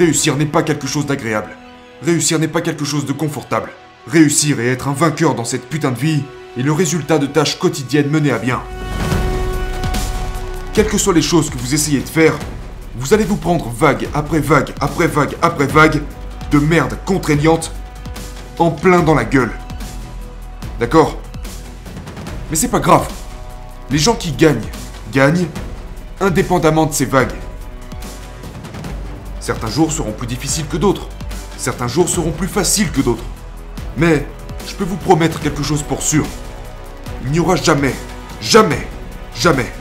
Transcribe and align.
Réussir 0.00 0.34
n'est 0.38 0.46
pas 0.46 0.62
quelque 0.62 0.86
chose 0.86 1.04
d'agréable. 1.04 1.50
Réussir 2.02 2.38
n'est 2.38 2.48
pas 2.48 2.62
quelque 2.62 2.86
chose 2.86 3.04
de 3.04 3.12
confortable. 3.12 3.68
Réussir 4.06 4.58
et 4.58 4.68
être 4.68 4.88
un 4.88 4.94
vainqueur 4.94 5.34
dans 5.34 5.44
cette 5.44 5.68
putain 5.68 5.90
de 5.90 5.98
vie 5.98 6.22
est 6.56 6.62
le 6.62 6.72
résultat 6.72 7.18
de 7.18 7.26
tâches 7.26 7.58
quotidiennes 7.58 8.08
menées 8.08 8.32
à 8.32 8.38
bien. 8.38 8.62
Quelles 10.72 10.88
que 10.88 10.96
soient 10.96 11.12
les 11.12 11.20
choses 11.20 11.50
que 11.50 11.58
vous 11.58 11.74
essayez 11.74 12.00
de 12.00 12.08
faire, 12.08 12.32
vous 12.96 13.12
allez 13.12 13.24
vous 13.24 13.36
prendre 13.36 13.68
vague 13.68 14.08
après 14.14 14.40
vague 14.40 14.70
après 14.80 15.06
vague 15.06 15.36
après 15.42 15.66
vague 15.66 16.00
de 16.50 16.58
merde 16.58 16.96
contraignante 17.04 17.70
en 18.58 18.70
plein 18.70 19.00
dans 19.00 19.14
la 19.14 19.24
gueule. 19.24 19.52
D'accord? 20.78 21.18
Mais 22.48 22.56
c'est 22.56 22.68
pas 22.68 22.80
grave. 22.80 23.06
Les 23.90 23.98
gens 23.98 24.14
qui 24.14 24.32
gagnent, 24.32 24.70
gagnent 25.12 25.48
indépendamment 26.22 26.86
de 26.86 26.94
ces 26.94 27.04
vagues. 27.04 27.34
Certains 29.40 29.70
jours 29.70 29.90
seront 29.90 30.12
plus 30.12 30.26
difficiles 30.26 30.66
que 30.66 30.76
d'autres. 30.76 31.08
Certains 31.56 31.88
jours 31.88 32.10
seront 32.10 32.30
plus 32.30 32.46
faciles 32.46 32.90
que 32.92 33.00
d'autres. 33.00 33.24
Mais 33.96 34.26
je 34.66 34.74
peux 34.74 34.84
vous 34.84 34.98
promettre 34.98 35.40
quelque 35.40 35.62
chose 35.62 35.82
pour 35.82 36.02
sûr. 36.02 36.26
Il 37.24 37.32
n'y 37.32 37.40
aura 37.40 37.56
jamais, 37.56 37.94
jamais, 38.42 38.86
jamais 39.34 39.72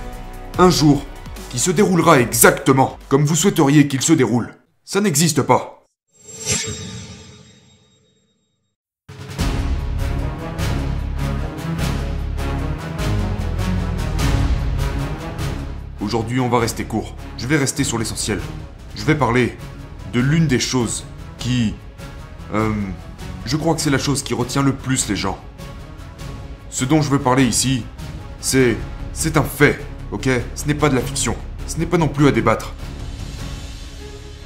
un 0.57 0.69
jour 0.69 1.03
qui 1.49 1.59
se 1.59 1.71
déroulera 1.71 2.19
exactement 2.19 2.97
comme 3.09 3.25
vous 3.25 3.35
souhaiteriez 3.35 3.87
qu'il 3.87 4.01
se 4.01 4.13
déroule. 4.13 4.55
Ça 4.85 5.01
n'existe 5.01 5.41
pas. 5.41 5.83
Aujourd'hui, 16.01 16.39
on 16.39 16.49
va 16.49 16.59
rester 16.59 16.85
court. 16.85 17.13
Je 17.37 17.45
vais 17.45 17.57
rester 17.57 17.83
sur 17.83 17.99
l'essentiel. 17.99 18.39
Je 18.99 19.05
vais 19.05 19.15
parler 19.15 19.55
de 20.11 20.19
l'une 20.19 20.45
des 20.45 20.59
choses 20.59 21.05
qui... 21.37 21.73
Euh, 22.53 22.73
je 23.45 23.55
crois 23.55 23.73
que 23.73 23.79
c'est 23.79 23.89
la 23.89 23.97
chose 23.97 24.23
qui 24.23 24.33
retient 24.33 24.61
le 24.61 24.73
plus 24.73 25.07
les 25.07 25.15
gens. 25.15 25.39
Ce 26.69 26.83
dont 26.83 27.01
je 27.01 27.09
veux 27.09 27.19
parler 27.19 27.45
ici, 27.45 27.85
c'est... 28.41 28.75
C'est 29.13 29.37
un 29.37 29.43
fait, 29.43 29.79
ok? 30.11 30.29
Ce 30.53 30.65
n'est 30.67 30.73
pas 30.73 30.89
de 30.89 30.95
la 30.95 31.01
fiction. 31.01 31.37
Ce 31.65 31.77
n'est 31.77 31.85
pas 31.85 31.97
non 31.97 32.09
plus 32.09 32.27
à 32.27 32.33
débattre. 32.33 32.73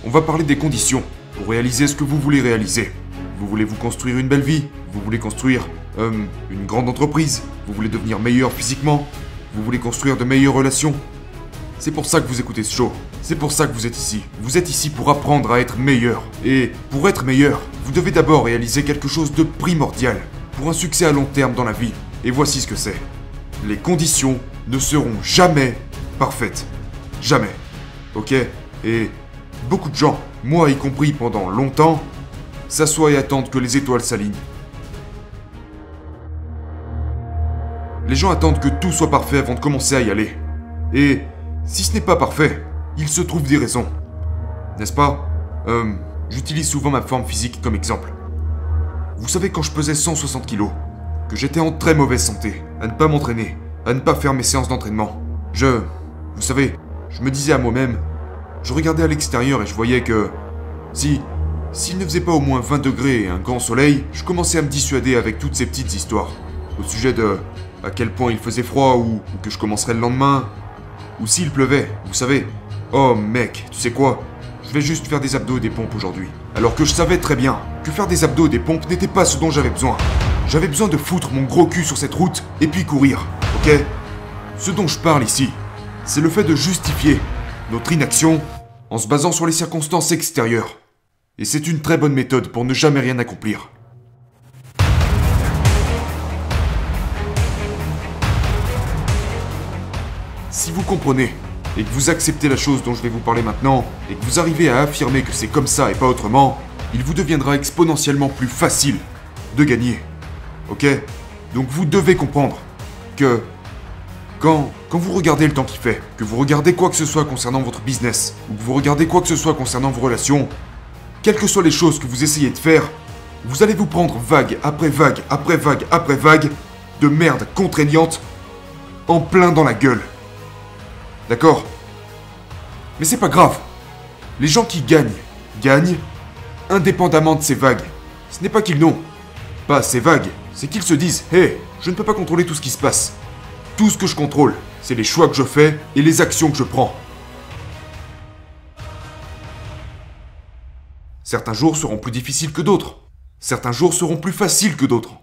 On 0.03 0.11
va 0.11 0.21
parler 0.21 0.43
des 0.43 0.57
conditions 0.57 1.01
pour 1.35 1.47
réaliser 1.47 1.87
ce 1.87 1.95
que 1.95 2.03
vous 2.03 2.19
voulez 2.19 2.39
réaliser. 2.39 2.91
Vous 3.39 3.47
voulez 3.47 3.65
vous 3.65 3.75
construire 3.75 4.19
une 4.19 4.27
belle 4.27 4.43
vie? 4.43 4.67
Vous 4.93 5.01
voulez 5.01 5.19
construire 5.19 5.67
euh, 5.97 6.11
une 6.51 6.67
grande 6.67 6.87
entreprise? 6.89 7.41
Vous 7.65 7.73
voulez 7.73 7.89
devenir 7.89 8.19
meilleur 8.19 8.51
physiquement? 8.51 9.07
Vous 9.55 9.63
voulez 9.63 9.79
construire 9.79 10.15
de 10.15 10.23
meilleures 10.23 10.53
relations? 10.53 10.93
C'est 11.83 11.91
pour 11.91 12.05
ça 12.05 12.21
que 12.21 12.27
vous 12.29 12.39
écoutez 12.39 12.63
ce 12.63 12.73
show. 12.73 12.93
C'est 13.21 13.35
pour 13.35 13.51
ça 13.51 13.67
que 13.67 13.73
vous 13.73 13.85
êtes 13.85 13.97
ici. 13.97 14.23
Vous 14.39 14.57
êtes 14.57 14.69
ici 14.69 14.89
pour 14.89 15.09
apprendre 15.09 15.51
à 15.51 15.59
être 15.59 15.77
meilleur. 15.77 16.23
Et 16.45 16.71
pour 16.89 17.09
être 17.09 17.25
meilleur, 17.25 17.59
vous 17.83 17.91
devez 17.91 18.11
d'abord 18.11 18.45
réaliser 18.45 18.83
quelque 18.83 19.09
chose 19.09 19.33
de 19.33 19.43
primordial 19.43 20.21
pour 20.53 20.69
un 20.69 20.73
succès 20.73 21.03
à 21.03 21.11
long 21.11 21.25
terme 21.25 21.53
dans 21.53 21.65
la 21.65 21.73
vie. 21.73 21.91
Et 22.23 22.31
voici 22.31 22.61
ce 22.61 22.67
que 22.67 22.77
c'est. 22.77 22.95
Les 23.67 23.75
conditions 23.75 24.39
ne 24.69 24.79
seront 24.79 25.21
jamais 25.21 25.77
parfaites. 26.19 26.65
Jamais. 27.21 27.51
Ok? 28.15 28.33
Et 28.85 29.09
beaucoup 29.69 29.89
de 29.89 29.95
gens, 29.95 30.17
moi 30.41 30.69
y 30.69 30.77
compris 30.77 31.11
pendant 31.11 31.49
longtemps, 31.49 32.01
s'assoient 32.69 33.11
et 33.11 33.17
attendent 33.17 33.49
que 33.49 33.59
les 33.59 33.75
étoiles 33.75 33.99
s'alignent. 33.99 34.31
Les 38.07 38.15
gens 38.15 38.31
attendent 38.31 38.61
que 38.61 38.69
tout 38.69 38.93
soit 38.93 39.11
parfait 39.11 39.39
avant 39.39 39.55
de 39.55 39.59
commencer 39.59 39.97
à 39.97 39.99
y 39.99 40.09
aller. 40.09 40.37
Et 40.93 41.23
si 41.65 41.83
ce 41.83 41.93
n'est 41.93 42.01
pas 42.01 42.15
parfait, 42.15 42.63
il 42.97 43.07
se 43.07 43.21
trouve 43.21 43.43
des 43.43 43.57
raisons. 43.57 43.85
N'est-ce 44.77 44.93
pas? 44.93 45.27
Euh, 45.67 45.93
j'utilise 46.29 46.67
souvent 46.67 46.89
ma 46.89 47.01
forme 47.01 47.25
physique 47.25 47.61
comme 47.61 47.75
exemple. 47.75 48.13
Vous 49.17 49.27
savez 49.27 49.49
quand 49.49 49.61
je 49.61 49.71
pesais 49.71 49.95
160 49.95 50.45
kilos, 50.45 50.71
que 51.29 51.35
j'étais 51.35 51.59
en 51.59 51.71
très 51.71 51.95
mauvaise 51.95 52.23
santé, 52.23 52.61
à 52.81 52.87
ne 52.87 52.91
pas 52.91 53.07
m'entraîner, 53.07 53.57
à 53.85 53.93
ne 53.93 53.99
pas 53.99 54.15
faire 54.15 54.33
mes 54.33 54.43
séances 54.43 54.67
d'entraînement. 54.67 55.21
Je... 55.53 55.81
Vous 56.35 56.41
savez, 56.41 56.75
je 57.09 57.21
me 57.21 57.31
disais 57.31 57.53
à 57.53 57.57
moi-même, 57.57 57.97
je 58.63 58.73
regardais 58.73 59.03
à 59.03 59.07
l'extérieur 59.07 59.61
et 59.61 59.65
je 59.65 59.73
voyais 59.73 60.03
que... 60.03 60.29
Si... 60.93 61.21
S'il 61.71 61.97
ne 61.97 62.03
faisait 62.03 62.21
pas 62.21 62.33
au 62.33 62.39
moins 62.39 62.59
20 62.59 62.83
degrés 62.83 63.23
et 63.23 63.29
un 63.29 63.39
grand 63.39 63.57
soleil, 63.57 64.05
je 64.13 64.23
commençais 64.23 64.59
à 64.59 64.61
me 64.61 64.67
dissuader 64.67 65.15
avec 65.15 65.39
toutes 65.39 65.55
ces 65.55 65.65
petites 65.65 65.95
histoires. 65.95 66.29
Au 66.79 66.83
sujet 66.83 67.13
de... 67.13 67.39
à 67.83 67.89
quel 67.89 68.11
point 68.11 68.31
il 68.31 68.37
faisait 68.37 68.61
froid 68.61 68.97
ou, 68.97 69.15
ou 69.15 69.37
que 69.41 69.49
je 69.49 69.57
commencerais 69.57 69.95
le 69.95 69.99
lendemain. 69.99 70.49
Ou 71.19 71.27
s'il 71.27 71.51
pleuvait, 71.51 71.89
vous 72.05 72.13
savez. 72.13 72.47
Oh 72.91 73.15
mec, 73.15 73.65
tu 73.71 73.79
sais 73.79 73.91
quoi? 73.91 74.23
Je 74.67 74.73
vais 74.73 74.81
juste 74.81 75.07
faire 75.07 75.19
des 75.19 75.35
abdos 75.35 75.57
et 75.57 75.61
des 75.61 75.69
pompes 75.69 75.93
aujourd'hui. 75.95 76.27
Alors 76.55 76.75
que 76.75 76.85
je 76.85 76.93
savais 76.93 77.17
très 77.17 77.35
bien 77.35 77.59
que 77.83 77.91
faire 77.91 78.07
des 78.07 78.23
abdos 78.23 78.47
et 78.47 78.49
des 78.49 78.59
pompes 78.59 78.89
n'était 78.89 79.07
pas 79.07 79.25
ce 79.25 79.37
dont 79.37 79.51
j'avais 79.51 79.69
besoin. 79.69 79.97
J'avais 80.47 80.67
besoin 80.67 80.87
de 80.87 80.97
foutre 80.97 81.31
mon 81.31 81.43
gros 81.43 81.67
cul 81.67 81.83
sur 81.83 81.97
cette 81.97 82.13
route 82.13 82.43
et 82.61 82.67
puis 82.67 82.85
courir, 82.85 83.25
ok? 83.57 83.71
Ce 84.57 84.71
dont 84.71 84.87
je 84.87 84.99
parle 84.99 85.23
ici, 85.23 85.49
c'est 86.05 86.21
le 86.21 86.29
fait 86.29 86.43
de 86.43 86.55
justifier 86.55 87.19
notre 87.71 87.91
inaction 87.91 88.41
en 88.89 88.97
se 88.97 89.07
basant 89.07 89.31
sur 89.31 89.45
les 89.45 89.51
circonstances 89.51 90.11
extérieures. 90.11 90.77
Et 91.37 91.45
c'est 91.45 91.67
une 91.67 91.81
très 91.81 91.97
bonne 91.97 92.13
méthode 92.13 92.49
pour 92.49 92.65
ne 92.65 92.73
jamais 92.73 92.99
rien 92.99 93.17
accomplir. 93.19 93.71
Si 100.53 100.69
vous 100.69 100.83
comprenez 100.83 101.33
et 101.75 101.83
que 101.83 101.89
vous 101.89 102.11
acceptez 102.11 102.47
la 102.47 102.55
chose 102.55 102.83
dont 102.83 102.93
je 102.93 103.01
vais 103.01 103.09
vous 103.09 103.17
parler 103.17 103.41
maintenant, 103.41 103.83
et 104.07 104.13
que 104.13 104.23
vous 104.23 104.39
arrivez 104.39 104.69
à 104.69 104.81
affirmer 104.81 105.23
que 105.23 105.31
c'est 105.31 105.47
comme 105.47 105.65
ça 105.65 105.89
et 105.89 105.95
pas 105.95 106.05
autrement, 106.05 106.59
il 106.93 107.03
vous 107.03 107.15
deviendra 107.15 107.55
exponentiellement 107.55 108.29
plus 108.29 108.47
facile 108.47 108.97
de 109.57 109.63
gagner. 109.63 109.99
Ok? 110.69 110.85
Donc 111.55 111.65
vous 111.71 111.85
devez 111.85 112.15
comprendre 112.15 112.59
que 113.17 113.41
quand, 114.39 114.71
vous 114.91 115.13
regardez 115.13 115.47
le 115.47 115.53
temps 115.53 115.63
qu'il 115.63 115.79
fait, 115.79 115.99
que 116.17 116.23
vous 116.23 116.37
regardez 116.37 116.75
quoi 116.75 116.91
que 116.91 116.95
ce 116.95 117.07
soit 117.07 117.25
concernant 117.25 117.61
votre 117.63 117.81
business, 117.81 118.35
ou 118.51 118.53
que 118.53 118.61
vous 118.61 118.75
regardez 118.75 119.07
quoi 119.07 119.21
que 119.21 119.27
ce 119.29 119.35
soit 119.35 119.55
concernant 119.55 119.89
vos 119.89 120.01
relations, 120.01 120.47
quelles 121.23 121.37
que 121.37 121.47
soient 121.47 121.63
les 121.63 121.71
choses 121.71 121.97
que 121.97 122.05
vous 122.05 122.23
essayez 122.23 122.51
de 122.51 122.57
faire, 122.59 122.83
vous 123.45 123.63
allez 123.63 123.73
vous 123.73 123.87
prendre 123.87 124.19
vague 124.19 124.59
après 124.61 124.89
vague 124.89 125.23
après 125.31 125.57
vague 125.57 125.87
après 125.89 126.15
vague 126.15 126.51
de 127.01 127.07
merde 127.07 127.47
contraignante 127.55 128.21
en 129.07 129.19
plein 129.19 129.51
dans 129.51 129.63
la 129.63 129.73
gueule. 129.73 130.01
D'accord 131.29 131.63
Mais 132.99 133.05
c'est 133.05 133.17
pas 133.17 133.29
grave. 133.29 133.57
Les 134.39 134.47
gens 134.47 134.65
qui 134.65 134.81
gagnent, 134.81 135.11
gagnent 135.61 135.97
indépendamment 136.69 137.35
de 137.35 137.41
ces 137.41 137.55
vagues. 137.55 137.83
Ce 138.29 138.41
n'est 138.41 138.49
pas 138.49 138.61
qu'ils 138.61 138.79
n'ont 138.79 138.97
pas 139.67 139.81
ces 139.81 139.99
vagues, 139.99 140.27
c'est 140.53 140.67
qu'ils 140.67 140.83
se 140.83 140.93
disent 140.93 141.23
Hé, 141.31 141.57
je 141.81 141.89
ne 141.89 141.95
peux 141.95 142.03
pas 142.03 142.13
contrôler 142.13 142.45
tout 142.45 142.55
ce 142.55 142.61
qui 142.61 142.69
se 142.69 142.77
passe. 142.77 143.13
Tout 143.77 143.89
ce 143.89 143.97
que 143.97 144.07
je 144.07 144.15
contrôle, 144.15 144.55
c'est 144.81 144.95
les 144.95 145.03
choix 145.03 145.27
que 145.27 145.35
je 145.35 145.43
fais 145.43 145.79
et 145.95 146.01
les 146.01 146.21
actions 146.21 146.51
que 146.51 146.57
je 146.57 146.63
prends. 146.63 146.93
Certains 151.23 151.53
jours 151.53 151.77
seront 151.77 151.97
plus 151.97 152.11
difficiles 152.11 152.51
que 152.51 152.61
d'autres. 152.61 152.99
Certains 153.39 153.71
jours 153.71 153.93
seront 153.93 154.17
plus 154.17 154.33
faciles 154.33 154.75
que 154.75 154.85
d'autres. 154.85 155.15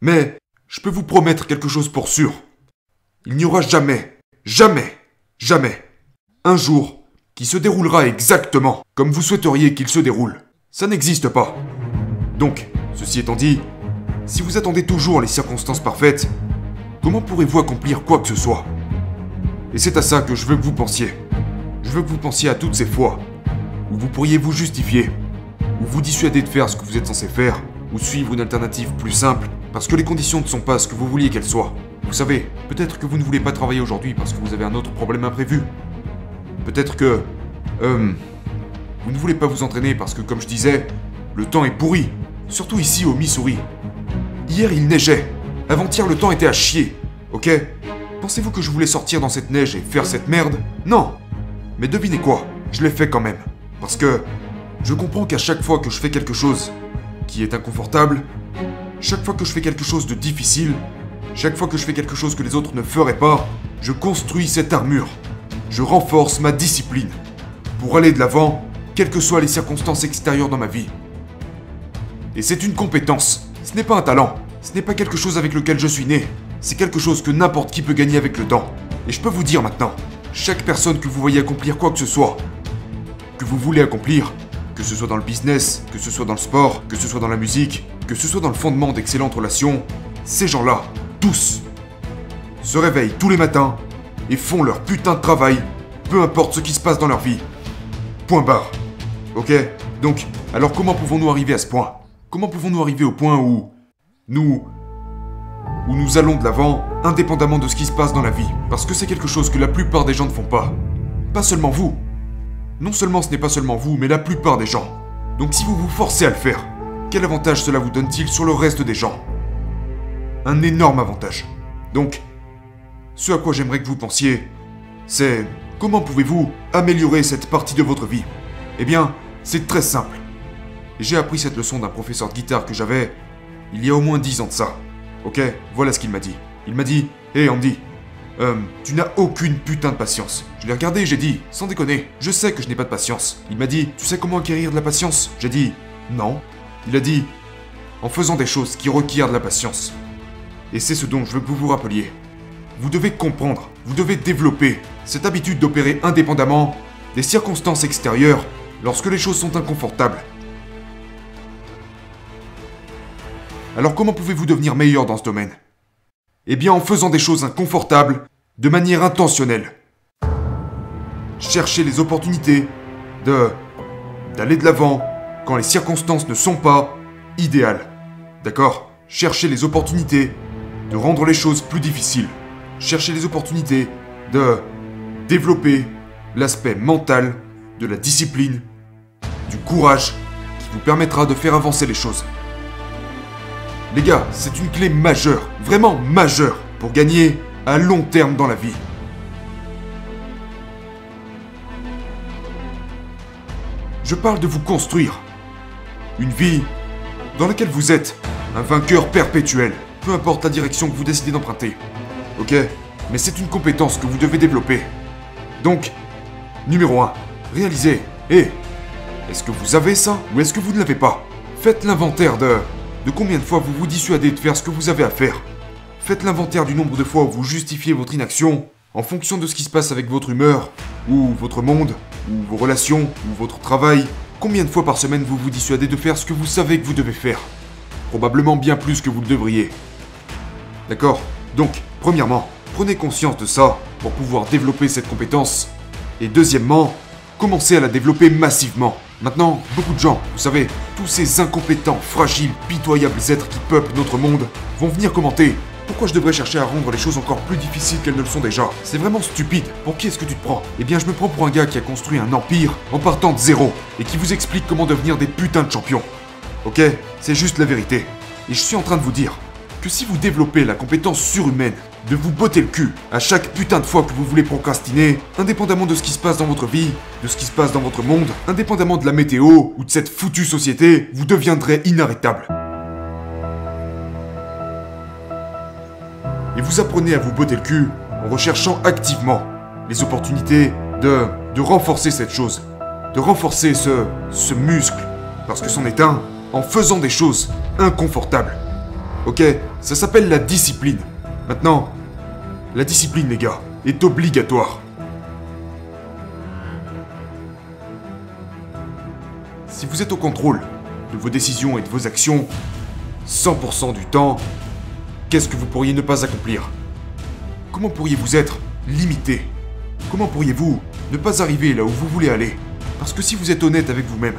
Mais 0.00 0.36
je 0.66 0.80
peux 0.80 0.90
vous 0.90 1.02
promettre 1.02 1.46
quelque 1.46 1.68
chose 1.68 1.88
pour 1.88 2.08
sûr. 2.08 2.32
Il 3.26 3.36
n'y 3.36 3.44
aura 3.44 3.60
jamais, 3.60 4.18
jamais, 4.44 4.98
jamais 5.38 5.84
un 6.44 6.56
jour 6.56 7.04
qui 7.34 7.46
se 7.46 7.56
déroulera 7.56 8.06
exactement 8.06 8.82
comme 8.94 9.10
vous 9.10 9.22
souhaiteriez 9.22 9.74
qu'il 9.74 9.88
se 9.88 9.98
déroule. 9.98 10.40
Ça 10.70 10.86
n'existe 10.86 11.28
pas. 11.28 11.56
Donc, 12.38 12.68
ceci 12.94 13.20
étant 13.20 13.36
dit, 13.36 13.60
si 14.26 14.42
vous 14.42 14.56
attendez 14.56 14.84
toujours 14.86 15.20
les 15.20 15.26
circonstances 15.26 15.80
parfaites, 15.80 16.28
comment 17.02 17.20
pourrez-vous 17.20 17.58
accomplir 17.58 18.04
quoi 18.04 18.18
que 18.18 18.28
ce 18.28 18.36
soit? 18.36 18.64
Et 19.72 19.78
c'est 19.78 19.96
à 19.96 20.02
ça 20.02 20.22
que 20.22 20.34
je 20.34 20.46
veux 20.46 20.56
que 20.56 20.62
vous 20.62 20.72
pensiez. 20.72 21.14
Je 21.82 21.90
veux 21.90 22.02
que 22.02 22.08
vous 22.08 22.18
pensiez 22.18 22.48
à 22.48 22.54
toutes 22.54 22.74
ces 22.74 22.86
fois 22.86 23.18
où 23.90 23.96
vous 23.96 24.08
pourriez 24.08 24.38
vous 24.38 24.52
justifier, 24.52 25.10
ou 25.80 25.86
vous 25.86 26.00
dissuader 26.00 26.42
de 26.42 26.48
faire 26.48 26.68
ce 26.68 26.76
que 26.76 26.84
vous 26.84 26.96
êtes 26.96 27.06
censé 27.06 27.28
faire, 27.28 27.62
ou 27.92 27.98
suivre 27.98 28.32
une 28.32 28.40
alternative 28.40 28.90
plus 28.98 29.12
simple, 29.12 29.48
parce 29.72 29.86
que 29.86 29.96
les 29.96 30.04
conditions 30.04 30.40
ne 30.40 30.46
sont 30.46 30.60
pas 30.60 30.78
ce 30.78 30.88
que 30.88 30.94
vous 30.94 31.06
vouliez 31.06 31.30
qu'elles 31.30 31.44
soient. 31.44 31.72
Vous 32.06 32.12
savez, 32.12 32.48
peut-être 32.68 32.98
que 32.98 33.06
vous 33.06 33.18
ne 33.18 33.24
voulez 33.24 33.40
pas 33.40 33.52
travailler 33.52 33.80
aujourd'hui 33.80 34.14
parce 34.14 34.32
que 34.32 34.40
vous 34.40 34.54
avez 34.54 34.64
un 34.64 34.74
autre 34.74 34.90
problème 34.92 35.24
imprévu. 35.24 35.62
Peut-être 36.64 36.96
que... 36.96 37.20
Euh... 37.82 38.12
Vous 39.04 39.12
ne 39.12 39.18
voulez 39.18 39.34
pas 39.34 39.46
vous 39.46 39.62
entraîner 39.62 39.94
parce 39.94 40.14
que, 40.14 40.22
comme 40.22 40.40
je 40.40 40.46
disais, 40.46 40.86
le 41.34 41.44
temps 41.44 41.66
est 41.66 41.70
pourri. 41.70 42.08
Surtout 42.48 42.78
ici 42.78 43.04
au 43.04 43.14
Missouri. 43.14 43.58
Hier, 44.48 44.72
il 44.72 44.86
neigeait. 44.86 45.30
Avant-hier, 45.68 46.06
le 46.06 46.16
temps 46.16 46.30
était 46.30 46.46
à 46.46 46.52
chier. 46.52 46.96
Ok? 47.32 47.50
Pensez-vous 48.22 48.50
que 48.50 48.62
je 48.62 48.70
voulais 48.70 48.86
sortir 48.86 49.20
dans 49.20 49.28
cette 49.28 49.50
neige 49.50 49.76
et 49.76 49.80
faire 49.80 50.06
cette 50.06 50.28
merde? 50.28 50.56
Non 50.86 51.12
Mais 51.78 51.88
devinez 51.88 52.18
quoi? 52.18 52.46
Je 52.72 52.82
l'ai 52.82 52.90
fait 52.90 53.10
quand 53.10 53.20
même. 53.20 53.36
Parce 53.80 53.96
que 53.96 54.22
je 54.82 54.94
comprends 54.94 55.26
qu'à 55.26 55.36
chaque 55.36 55.60
fois 55.60 55.78
que 55.80 55.90
je 55.90 56.00
fais 56.00 56.10
quelque 56.10 56.32
chose 56.32 56.72
qui 57.26 57.42
est 57.42 57.52
inconfortable, 57.52 58.22
chaque 59.00 59.22
fois 59.22 59.34
que 59.34 59.44
je 59.44 59.52
fais 59.52 59.60
quelque 59.60 59.84
chose 59.84 60.06
de 60.06 60.14
difficile, 60.14 60.72
chaque 61.34 61.56
fois 61.56 61.66
que 61.66 61.76
je 61.76 61.84
fais 61.84 61.94
quelque 61.94 62.14
chose 62.14 62.36
que 62.36 62.44
les 62.44 62.54
autres 62.54 62.74
ne 62.74 62.82
feraient 62.82 63.18
pas, 63.18 63.46
je 63.82 63.90
construis 63.90 64.46
cette 64.46 64.72
armure. 64.72 65.08
Je 65.68 65.82
renforce 65.82 66.38
ma 66.38 66.52
discipline 66.52 67.10
pour 67.80 67.96
aller 67.96 68.12
de 68.12 68.20
l'avant 68.20 68.64
quelles 68.94 69.10
que 69.10 69.18
soient 69.20 69.40
les 69.40 69.48
circonstances 69.48 70.04
extérieures 70.04 70.48
dans 70.48 70.58
ma 70.58 70.68
vie. 70.68 70.86
Et 72.36 72.42
c'est 72.42 72.62
une 72.62 72.74
compétence, 72.74 73.50
ce 73.64 73.74
n'est 73.74 73.82
pas 73.82 73.96
un 73.96 74.02
talent, 74.02 74.36
ce 74.62 74.72
n'est 74.74 74.82
pas 74.82 74.94
quelque 74.94 75.16
chose 75.16 75.36
avec 75.36 75.54
lequel 75.54 75.78
je 75.78 75.88
suis 75.88 76.06
né, 76.06 76.24
c'est 76.60 76.76
quelque 76.76 77.00
chose 77.00 77.20
que 77.20 77.32
n'importe 77.32 77.72
qui 77.72 77.82
peut 77.82 77.92
gagner 77.92 78.16
avec 78.16 78.38
le 78.38 78.44
temps. 78.44 78.72
Et 79.08 79.12
je 79.12 79.20
peux 79.20 79.28
vous 79.28 79.42
dire 79.42 79.62
maintenant, 79.62 79.92
chaque 80.32 80.62
personne 80.62 81.00
que 81.00 81.08
vous 81.08 81.20
voyez 81.20 81.40
accomplir 81.40 81.78
quoi 81.78 81.90
que 81.90 81.98
ce 81.98 82.06
soit, 82.06 82.36
que 83.38 83.44
vous 83.44 83.58
voulez 83.58 83.82
accomplir, 83.82 84.32
que 84.76 84.84
ce 84.84 84.94
soit 84.94 85.08
dans 85.08 85.16
le 85.16 85.22
business, 85.22 85.84
que 85.92 85.98
ce 85.98 86.12
soit 86.12 86.24
dans 86.24 86.34
le 86.34 86.38
sport, 86.38 86.86
que 86.88 86.96
ce 86.96 87.08
soit 87.08 87.20
dans 87.20 87.28
la 87.28 87.36
musique, 87.36 87.84
que 88.06 88.14
ce 88.14 88.28
soit 88.28 88.40
dans 88.40 88.48
le 88.48 88.54
fondement 88.54 88.92
d'excellentes 88.92 89.34
relations, 89.34 89.82
ces 90.24 90.48
gens-là, 90.48 90.82
tous, 91.24 91.62
se 92.62 92.76
réveillent 92.76 93.14
tous 93.18 93.30
les 93.30 93.38
matins 93.38 93.76
et 94.28 94.36
font 94.36 94.62
leur 94.62 94.82
putain 94.82 95.14
de 95.14 95.20
travail, 95.20 95.56
peu 96.10 96.20
importe 96.20 96.52
ce 96.52 96.60
qui 96.60 96.74
se 96.74 96.80
passe 96.80 96.98
dans 96.98 97.06
leur 97.06 97.20
vie. 97.20 97.38
Point 98.26 98.42
barre. 98.42 98.70
Ok? 99.34 99.50
Donc, 100.02 100.26
alors 100.52 100.72
comment 100.72 100.92
pouvons-nous 100.92 101.30
arriver 101.30 101.54
à 101.54 101.58
ce 101.58 101.66
point? 101.66 101.94
Comment 102.28 102.48
pouvons-nous 102.48 102.82
arriver 102.82 103.06
au 103.06 103.12
point 103.12 103.38
où 103.38 103.70
nous 104.28 104.64
où 105.88 105.96
nous 105.96 106.18
allons 106.18 106.36
de 106.36 106.44
l'avant, 106.44 106.84
indépendamment 107.04 107.58
de 107.58 107.68
ce 107.68 107.76
qui 107.76 107.86
se 107.86 107.92
passe 107.92 108.12
dans 108.12 108.22
la 108.22 108.30
vie, 108.30 108.48
parce 108.68 108.84
que 108.84 108.92
c'est 108.92 109.06
quelque 109.06 109.26
chose 109.26 109.48
que 109.48 109.58
la 109.58 109.68
plupart 109.68 110.04
des 110.04 110.12
gens 110.12 110.26
ne 110.26 110.30
font 110.30 110.42
pas. 110.42 110.74
Pas 111.32 111.42
seulement 111.42 111.70
vous. 111.70 111.94
Non 112.80 112.92
seulement 112.92 113.22
ce 113.22 113.30
n'est 113.30 113.38
pas 113.38 113.48
seulement 113.48 113.76
vous, 113.76 113.96
mais 113.96 114.08
la 114.08 114.18
plupart 114.18 114.58
des 114.58 114.66
gens. 114.66 114.88
Donc 115.38 115.54
si 115.54 115.64
vous 115.64 115.74
vous 115.74 115.88
forcez 115.88 116.26
à 116.26 116.30
le 116.30 116.34
faire, 116.34 116.62
quel 117.10 117.24
avantage 117.24 117.62
cela 117.62 117.78
vous 117.78 117.90
donne-t-il 117.90 118.28
sur 118.28 118.44
le 118.44 118.52
reste 118.52 118.82
des 118.82 118.94
gens? 118.94 119.18
Un 120.46 120.62
énorme 120.62 120.98
avantage. 120.98 121.46
Donc, 121.94 122.20
ce 123.14 123.32
à 123.32 123.38
quoi 123.38 123.52
j'aimerais 123.54 123.80
que 123.80 123.86
vous 123.86 123.96
pensiez, 123.96 124.46
c'est 125.06 125.46
comment 125.78 126.02
pouvez-vous 126.02 126.50
améliorer 126.72 127.22
cette 127.22 127.46
partie 127.46 127.74
de 127.74 127.82
votre 127.82 128.04
vie? 128.04 128.24
Eh 128.78 128.84
bien, 128.84 129.14
c'est 129.42 129.66
très 129.66 129.80
simple. 129.80 130.18
J'ai 131.00 131.16
appris 131.16 131.38
cette 131.38 131.56
leçon 131.56 131.78
d'un 131.78 131.88
professeur 131.88 132.28
de 132.28 132.34
guitare 132.34 132.66
que 132.66 132.74
j'avais 132.74 133.12
il 133.72 133.84
y 133.84 133.90
a 133.90 133.94
au 133.94 134.00
moins 134.00 134.18
10 134.18 134.42
ans 134.42 134.46
de 134.46 134.52
ça. 134.52 134.76
Ok, 135.24 135.40
voilà 135.74 135.92
ce 135.92 135.98
qu'il 135.98 136.10
m'a 136.10 136.20
dit. 136.20 136.34
Il 136.66 136.74
m'a 136.74 136.84
dit 136.84 137.08
Hé 137.34 137.48
Andy, 137.48 137.78
euh, 138.40 138.54
tu 138.84 138.94
n'as 138.94 139.08
aucune 139.16 139.58
putain 139.58 139.92
de 139.92 139.96
patience. 139.96 140.44
Je 140.60 140.66
l'ai 140.66 140.74
regardé 140.74 141.00
et 141.00 141.06
j'ai 141.06 141.16
dit 141.16 141.40
Sans 141.50 141.66
déconner, 141.66 142.08
je 142.20 142.30
sais 142.30 142.52
que 142.52 142.62
je 142.62 142.68
n'ai 142.68 142.74
pas 142.74 142.84
de 142.84 142.90
patience. 142.90 143.42
Il 143.50 143.56
m'a 143.56 143.66
dit 143.66 143.88
Tu 143.96 144.04
sais 144.04 144.18
comment 144.18 144.38
acquérir 144.38 144.70
de 144.70 144.76
la 144.76 144.82
patience? 144.82 145.30
J'ai 145.38 145.48
dit 145.48 145.72
Non. 146.10 146.40
Il 146.86 146.94
a 146.96 147.00
dit 147.00 147.24
En 148.02 148.10
faisant 148.10 148.36
des 148.36 148.46
choses 148.46 148.76
qui 148.76 148.90
requièrent 148.90 149.28
de 149.28 149.32
la 149.32 149.40
patience. 149.40 149.94
Et 150.74 150.80
c'est 150.80 150.96
ce 150.96 151.06
dont 151.06 151.24
je 151.24 151.34
veux 151.34 151.40
que 151.40 151.46
vous 151.46 151.54
vous 151.54 151.68
rappeliez. 151.68 152.10
Vous 152.80 152.90
devez 152.90 153.12
comprendre, 153.12 153.70
vous 153.86 153.94
devez 153.94 154.16
développer 154.16 154.80
cette 155.04 155.24
habitude 155.24 155.60
d'opérer 155.60 156.00
indépendamment 156.02 156.76
des 157.14 157.22
circonstances 157.22 157.84
extérieures 157.84 158.44
lorsque 158.82 159.06
les 159.06 159.16
choses 159.16 159.38
sont 159.38 159.56
inconfortables. 159.56 160.18
Alors 163.78 163.94
comment 163.94 164.12
pouvez-vous 164.12 164.46
devenir 164.46 164.74
meilleur 164.74 165.06
dans 165.06 165.16
ce 165.16 165.22
domaine? 165.22 165.52
Eh 166.48 166.56
bien 166.56 166.72
en 166.72 166.80
faisant 166.80 167.08
des 167.08 167.20
choses 167.20 167.44
inconfortables 167.44 168.26
de 168.58 168.68
manière 168.68 169.04
intentionnelle. 169.04 169.72
Cherchez 171.38 171.84
les 171.84 172.00
opportunités 172.00 172.66
de 173.24 173.50
d'aller 174.36 174.56
de 174.56 174.64
l'avant 174.64 175.00
quand 175.46 175.54
les 175.54 175.62
circonstances 175.62 176.28
ne 176.28 176.34
sont 176.34 176.56
pas 176.56 176.96
idéales. 177.38 177.86
D'accord? 178.42 178.90
Cherchez 179.06 179.46
les 179.46 179.62
opportunités 179.62 180.32
de 180.90 180.96
rendre 180.96 181.24
les 181.24 181.34
choses 181.34 181.60
plus 181.60 181.80
difficiles. 181.80 182.28
Cherchez 182.78 183.12
les 183.12 183.24
opportunités 183.24 183.88
de 184.32 184.58
développer 185.28 185.84
l'aspect 186.36 186.74
mental 186.74 187.34
de 187.80 187.86
la 187.86 187.96
discipline, 187.96 188.60
du 189.50 189.58
courage 189.58 190.12
qui 190.58 190.68
vous 190.72 190.78
permettra 190.80 191.26
de 191.26 191.34
faire 191.34 191.54
avancer 191.54 191.86
les 191.86 191.94
choses. 191.94 192.24
Les 193.94 194.02
gars, 194.02 194.26
c'est 194.32 194.58
une 194.58 194.68
clé 194.70 194.88
majeure, 194.88 195.48
vraiment 195.62 195.96
majeure, 195.96 196.58
pour 196.80 196.92
gagner 196.92 197.38
à 197.64 197.78
long 197.78 198.02
terme 198.02 198.34
dans 198.34 198.46
la 198.46 198.56
vie. 198.56 198.74
Je 204.04 204.14
parle 204.14 204.38
de 204.38 204.46
vous 204.46 204.60
construire. 204.60 205.20
Une 206.18 206.30
vie 206.30 206.62
dans 207.38 207.48
laquelle 207.48 207.70
vous 207.70 207.90
êtes 207.90 208.16
un 208.56 208.62
vainqueur 208.62 209.08
perpétuel, 209.08 209.72
peu 210.04 210.12
importe 210.12 210.44
la 210.44 210.50
direction 210.50 210.88
que 210.88 210.96
vous 210.96 211.04
décidez 211.04 211.32
d'emprunter. 211.32 211.76
Ok? 212.40 212.54
Mais 213.10 213.18
c'est 213.18 213.38
une 213.38 213.48
compétence 213.48 213.98
que 213.98 214.06
vous 214.06 214.18
devez 214.18 214.38
développer. 214.38 214.80
Donc, 215.62 215.92
numéro 216.66 217.00
1, 217.00 217.12
réalisez. 217.54 218.00
Et 218.30 218.48
est-ce 219.30 219.42
que 219.42 219.50
vous 219.50 219.74
avez 219.74 219.94
ça 219.94 220.18
ou 220.34 220.40
est-ce 220.40 220.52
que 220.52 220.60
vous 220.60 220.72
ne 220.72 220.78
l'avez 220.78 220.94
pas? 220.94 221.24
Faites 221.60 221.84
l'inventaire 221.84 222.38
de 222.38 222.58
de 223.04 223.10
combien 223.10 223.38
de 223.38 223.44
fois 223.44 223.58
vous 223.58 223.72
vous 223.72 223.86
dissuadez 223.86 224.30
de 224.30 224.38
faire 224.38 224.56
ce 224.56 224.62
que 224.62 224.70
vous 224.70 224.88
avez 224.88 225.04
à 225.04 225.10
faire. 225.10 225.42
Faites 226.00 226.22
l'inventaire 226.22 226.64
du 226.64 226.74
nombre 226.74 226.96
de 226.96 227.04
fois 227.04 227.24
où 227.24 227.30
vous 227.30 227.44
justifiez 227.44 227.92
votre 227.92 228.14
inaction 228.14 228.66
en 228.94 229.02
fonction 229.02 229.36
de 229.36 229.46
ce 229.46 229.54
qui 229.54 229.64
se 229.64 229.70
passe 229.70 229.92
avec 229.92 230.08
votre 230.08 230.30
humeur, 230.30 230.70
ou 231.08 231.34
votre 231.38 231.62
monde, 231.62 231.94
ou 232.30 232.34
vos 232.48 232.56
relations, 232.56 233.02
ou 233.02 233.34
votre 233.38 233.58
travail. 233.58 234.06
Combien 234.38 234.64
de 234.64 234.70
fois 234.70 234.84
par 234.84 234.98
semaine 234.98 235.24
vous 235.24 235.36
vous 235.36 235.50
dissuadez 235.50 235.88
de 235.88 235.96
faire 235.96 236.16
ce 236.16 236.24
que 236.24 236.32
vous 236.32 236.46
savez 236.46 236.80
que 236.80 236.86
vous 236.86 236.94
devez 236.94 237.12
faire? 237.12 237.40
Probablement 238.10 238.56
bien 238.56 238.76
plus 238.76 239.00
que 239.00 239.10
vous 239.10 239.20
le 239.20 239.26
devriez. 239.26 239.70
D'accord 240.88 241.20
Donc, 241.56 241.82
premièrement, 242.00 242.48
prenez 242.74 242.94
conscience 242.94 243.36
de 243.36 243.46
ça 243.46 243.78
pour 244.00 244.12
pouvoir 244.12 244.44
développer 244.46 244.88
cette 244.88 245.08
compétence. 245.08 245.68
Et 246.20 246.28
deuxièmement, 246.28 246.94
commencez 247.38 247.76
à 247.76 247.80
la 247.80 247.88
développer 247.88 248.30
massivement. 248.30 248.96
Maintenant, 249.22 249.62
beaucoup 249.76 249.94
de 249.94 249.98
gens, 249.98 250.20
vous 250.32 250.38
savez, 250.38 250.66
tous 250.96 251.06
ces 251.06 251.40
incompétents, 251.40 251.98
fragiles, 252.00 252.50
pitoyables 252.68 253.20
êtres 253.30 253.48
qui 253.48 253.58
peuplent 253.68 253.96
notre 253.96 254.18
monde, 254.18 254.46
vont 254.78 254.88
venir 254.88 255.12
commenter. 255.12 255.56
Pourquoi 255.86 256.08
je 256.08 256.14
devrais 256.14 256.32
chercher 256.32 256.58
à 256.58 256.64
rendre 256.64 256.90
les 256.90 256.98
choses 256.98 257.18
encore 257.18 257.40
plus 257.42 257.56
difficiles 257.56 257.98
qu'elles 258.02 258.16
ne 258.16 258.20
le 258.20 258.26
sont 258.26 258.40
déjà? 258.40 258.68
C'est 258.82 258.98
vraiment 258.98 259.20
stupide. 259.20 259.64
Pour 259.84 259.96
qui 259.96 260.08
est-ce 260.08 260.18
que 260.18 260.24
tu 260.24 260.34
te 260.34 260.44
prends? 260.44 260.62
Eh 260.80 260.84
bien, 260.84 260.98
je 260.98 261.06
me 261.06 261.12
prends 261.12 261.28
pour 261.28 261.46
un 261.46 261.50
gars 261.50 261.66
qui 261.66 261.78
a 261.78 261.82
construit 261.82 262.18
un 262.18 262.32
empire 262.32 262.74
en 262.92 262.98
partant 262.98 263.32
de 263.32 263.38
zéro 263.38 263.72
et 263.98 264.04
qui 264.04 264.16
vous 264.16 264.32
explique 264.32 264.66
comment 264.66 264.86
devenir 264.86 265.16
des 265.16 265.26
putains 265.26 265.62
de 265.62 265.70
champions. 265.70 266.02
Ok? 266.64 266.80
C'est 267.20 267.34
juste 267.34 267.58
la 267.58 267.64
vérité. 267.66 268.06
Et 268.50 268.54
je 268.54 268.60
suis 268.60 268.76
en 268.76 268.82
train 268.82 268.96
de 268.96 269.02
vous 269.02 269.12
dire 269.12 269.38
que 269.84 269.90
si 269.90 270.06
vous 270.06 270.16
développez 270.16 270.64
la 270.64 270.72
compétence 270.72 271.20
surhumaine 271.20 271.74
de 272.08 272.16
vous 272.16 272.30
botter 272.30 272.62
le 272.62 272.68
cul 272.68 272.88
à 273.12 273.18
chaque 273.18 273.48
putain 273.52 273.80
de 273.80 273.84
fois 273.84 274.02
que 274.02 274.14
vous 274.14 274.24
voulez 274.24 274.42
procrastiner, 274.42 275.18
indépendamment 275.36 275.84
de 275.84 275.94
ce 275.94 276.02
qui 276.02 276.10
se 276.10 276.18
passe 276.18 276.38
dans 276.38 276.46
votre 276.46 276.64
vie, 276.64 276.90
de 277.22 277.28
ce 277.28 277.36
qui 277.36 277.44
se 277.44 277.50
passe 277.50 277.70
dans 277.70 277.80
votre 277.80 278.02
monde, 278.02 278.24
indépendamment 278.48 278.96
de 278.96 279.04
la 279.04 279.12
météo 279.12 279.44
ou 279.76 279.84
de 279.84 279.90
cette 279.90 280.08
foutue 280.08 280.46
société, 280.46 281.10
vous 281.12 281.26
deviendrez 281.26 281.82
inarrêtable. 281.84 282.48
Et 286.56 286.62
vous 286.62 286.80
apprenez 286.80 287.12
à 287.12 287.18
vous 287.18 287.32
botter 287.32 287.56
le 287.56 287.60
cul 287.60 287.88
en 288.24 288.30
recherchant 288.30 288.80
activement 288.84 289.42
les 289.90 290.02
opportunités 290.02 290.72
de, 291.02 291.26
de 291.54 291.60
renforcer 291.60 292.10
cette 292.10 292.30
chose, 292.30 292.62
de 293.12 293.20
renforcer 293.20 293.74
ce, 293.74 294.06
ce 294.30 294.54
muscle, 294.54 295.04
parce 295.46 295.60
que 295.60 295.68
c'en 295.68 295.84
est 295.84 296.00
un, 296.00 296.22
en 296.54 296.62
faisant 296.62 297.00
des 297.00 297.10
choses 297.10 297.52
inconfortables. 297.78 298.63
Ok 299.26 299.42
Ça 299.80 299.94
s'appelle 299.94 300.28
la 300.28 300.38
discipline. 300.38 300.98
Maintenant, 301.48 301.90
la 302.74 302.84
discipline, 302.84 303.28
les 303.28 303.38
gars, 303.38 303.60
est 303.86 304.04
obligatoire. 304.04 304.80
Si 309.66 309.86
vous 309.86 310.02
êtes 310.02 310.12
au 310.12 310.16
contrôle 310.16 310.60
de 311.12 311.18
vos 311.18 311.30
décisions 311.30 311.78
et 311.78 311.82
de 311.82 311.88
vos 311.88 312.06
actions 312.06 312.46
100% 313.26 313.94
du 313.94 314.04
temps, 314.04 314.36
qu'est-ce 315.30 315.48
que 315.48 315.56
vous 315.56 315.66
pourriez 315.66 315.94
ne 315.94 316.02
pas 316.02 316.24
accomplir? 316.24 316.68
Comment 317.72 317.88
pourriez-vous 317.88 318.36
être 318.36 318.58
limité? 318.86 319.42
Comment 320.10 320.26
pourriez-vous 320.26 320.80
ne 321.12 321.16
pas 321.16 321.42
arriver 321.42 321.72
là 321.72 321.82
où 321.84 321.88
vous 321.88 322.08
voulez 322.08 322.28
aller? 322.28 322.56
Parce 322.98 323.12
que 323.12 323.22
si 323.22 323.36
vous 323.36 323.50
êtes 323.50 323.62
honnête 323.62 323.88
avec 323.88 324.06
vous-même, 324.06 324.36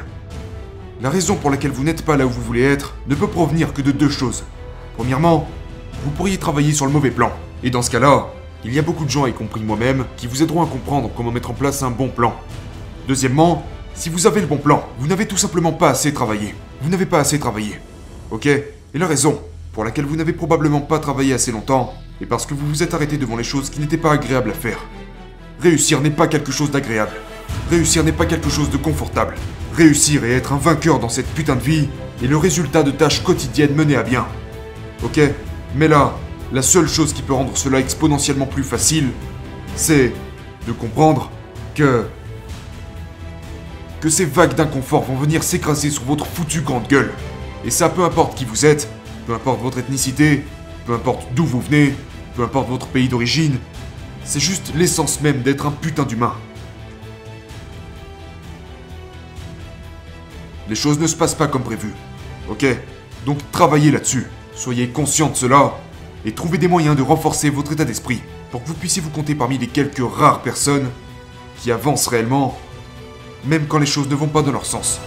la 1.02 1.10
raison 1.10 1.34
pour 1.34 1.50
laquelle 1.50 1.72
vous 1.72 1.84
n'êtes 1.84 2.02
pas 2.02 2.16
là 2.16 2.24
où 2.26 2.30
vous 2.30 2.42
voulez 2.42 2.62
être 2.62 2.94
ne 3.08 3.14
peut 3.14 3.26
provenir 3.26 3.72
que 3.74 3.82
de 3.82 3.90
deux 3.90 4.08
choses. 4.08 4.44
Premièrement, 4.96 5.48
vous 6.04 6.10
pourriez 6.10 6.38
travailler 6.38 6.72
sur 6.72 6.86
le 6.86 6.92
mauvais 6.92 7.10
plan. 7.10 7.30
Et 7.62 7.70
dans 7.70 7.82
ce 7.82 7.90
cas-là, 7.90 8.28
il 8.64 8.74
y 8.74 8.78
a 8.78 8.82
beaucoup 8.82 9.04
de 9.04 9.10
gens, 9.10 9.26
y 9.26 9.32
compris 9.32 9.62
moi-même, 9.62 10.04
qui 10.16 10.26
vous 10.26 10.42
aideront 10.42 10.62
à 10.62 10.66
comprendre 10.66 11.10
comment 11.16 11.30
mettre 11.30 11.50
en 11.50 11.54
place 11.54 11.82
un 11.82 11.90
bon 11.90 12.08
plan. 12.08 12.34
Deuxièmement, 13.06 13.64
si 13.94 14.08
vous 14.08 14.26
avez 14.26 14.40
le 14.40 14.46
bon 14.46 14.56
plan, 14.56 14.84
vous 14.98 15.06
n'avez 15.06 15.26
tout 15.26 15.36
simplement 15.36 15.72
pas 15.72 15.90
assez 15.90 16.12
travaillé. 16.12 16.54
Vous 16.82 16.90
n'avez 16.90 17.06
pas 17.06 17.20
assez 17.20 17.38
travaillé. 17.38 17.80
Ok? 18.30 18.46
Et 18.46 18.64
la 18.94 19.06
raison 19.06 19.40
pour 19.72 19.84
laquelle 19.84 20.06
vous 20.06 20.16
n'avez 20.16 20.32
probablement 20.32 20.80
pas 20.80 20.98
travaillé 20.98 21.34
assez 21.34 21.52
longtemps 21.52 21.94
est 22.20 22.26
parce 22.26 22.46
que 22.46 22.54
vous 22.54 22.66
vous 22.66 22.82
êtes 22.82 22.94
arrêté 22.94 23.18
devant 23.18 23.36
les 23.36 23.44
choses 23.44 23.70
qui 23.70 23.80
n'étaient 23.80 23.96
pas 23.96 24.12
agréables 24.12 24.50
à 24.50 24.54
faire. 24.54 24.78
Réussir 25.60 26.00
n'est 26.00 26.10
pas 26.10 26.26
quelque 26.26 26.52
chose 26.52 26.70
d'agréable. 26.70 27.12
Réussir 27.70 28.02
n'est 28.04 28.12
pas 28.12 28.26
quelque 28.26 28.50
chose 28.50 28.70
de 28.70 28.76
confortable. 28.76 29.34
Réussir 29.74 30.24
et 30.24 30.32
être 30.32 30.52
un 30.52 30.58
vainqueur 30.58 30.98
dans 30.98 31.08
cette 31.08 31.32
putain 31.34 31.56
de 31.56 31.60
vie 31.60 31.88
est 32.22 32.26
le 32.26 32.36
résultat 32.36 32.82
de 32.82 32.90
tâches 32.90 33.22
quotidiennes 33.22 33.74
menées 33.74 33.96
à 33.96 34.02
bien. 34.02 34.26
Ok 35.02 35.20
Mais 35.74 35.88
là, 35.88 36.14
la 36.52 36.62
seule 36.62 36.88
chose 36.88 37.12
qui 37.12 37.22
peut 37.22 37.34
rendre 37.34 37.56
cela 37.56 37.80
exponentiellement 37.80 38.46
plus 38.46 38.62
facile, 38.62 39.10
c'est 39.74 40.12
de 40.66 40.72
comprendre 40.72 41.30
que 41.74 42.06
que 44.00 44.10
ces 44.10 44.26
vagues 44.26 44.54
d'inconfort 44.54 45.04
vont 45.04 45.16
venir 45.16 45.42
s'écraser 45.42 45.90
sur 45.90 46.04
votre 46.04 46.26
foutue 46.26 46.60
grande 46.60 46.86
gueule. 46.86 47.12
Et 47.64 47.70
ça, 47.70 47.88
peu 47.88 48.04
importe 48.04 48.36
qui 48.36 48.44
vous 48.44 48.66
êtes, 48.66 48.88
peu 49.26 49.34
importe 49.34 49.60
votre 49.60 49.78
ethnicité, 49.78 50.44
peu 50.86 50.94
importe 50.94 51.26
d'où 51.34 51.44
vous 51.44 51.60
venez, 51.60 51.94
peu 52.36 52.44
importe 52.44 52.68
votre 52.68 52.86
pays 52.86 53.08
d'origine, 53.08 53.58
c'est 54.22 54.38
juste 54.38 54.72
l'essence 54.74 55.20
même 55.20 55.42
d'être 55.42 55.66
un 55.66 55.70
putain 55.70 56.04
d'humain. 56.04 56.34
Les 60.68 60.74
choses 60.74 60.98
ne 60.98 61.06
se 61.06 61.16
passent 61.16 61.34
pas 61.34 61.48
comme 61.48 61.62
prévu. 61.62 61.92
Ok? 62.48 62.66
Donc 63.24 63.38
travaillez 63.50 63.90
là-dessus. 63.90 64.26
Soyez 64.56 64.88
conscient 64.88 65.28
de 65.28 65.36
cela 65.36 65.74
et 66.24 66.32
trouvez 66.32 66.56
des 66.56 66.66
moyens 66.66 66.96
de 66.96 67.02
renforcer 67.02 67.50
votre 67.50 67.72
état 67.72 67.84
d'esprit 67.84 68.22
pour 68.50 68.62
que 68.62 68.68
vous 68.68 68.74
puissiez 68.74 69.02
vous 69.02 69.10
compter 69.10 69.34
parmi 69.34 69.58
les 69.58 69.66
quelques 69.66 70.02
rares 70.02 70.40
personnes 70.40 70.88
qui 71.60 71.70
avancent 71.70 72.06
réellement, 72.06 72.58
même 73.44 73.66
quand 73.66 73.78
les 73.78 73.86
choses 73.86 74.08
ne 74.08 74.14
vont 74.14 74.28
pas 74.28 74.40
dans 74.40 74.52
leur 74.52 74.64
sens. 74.64 74.98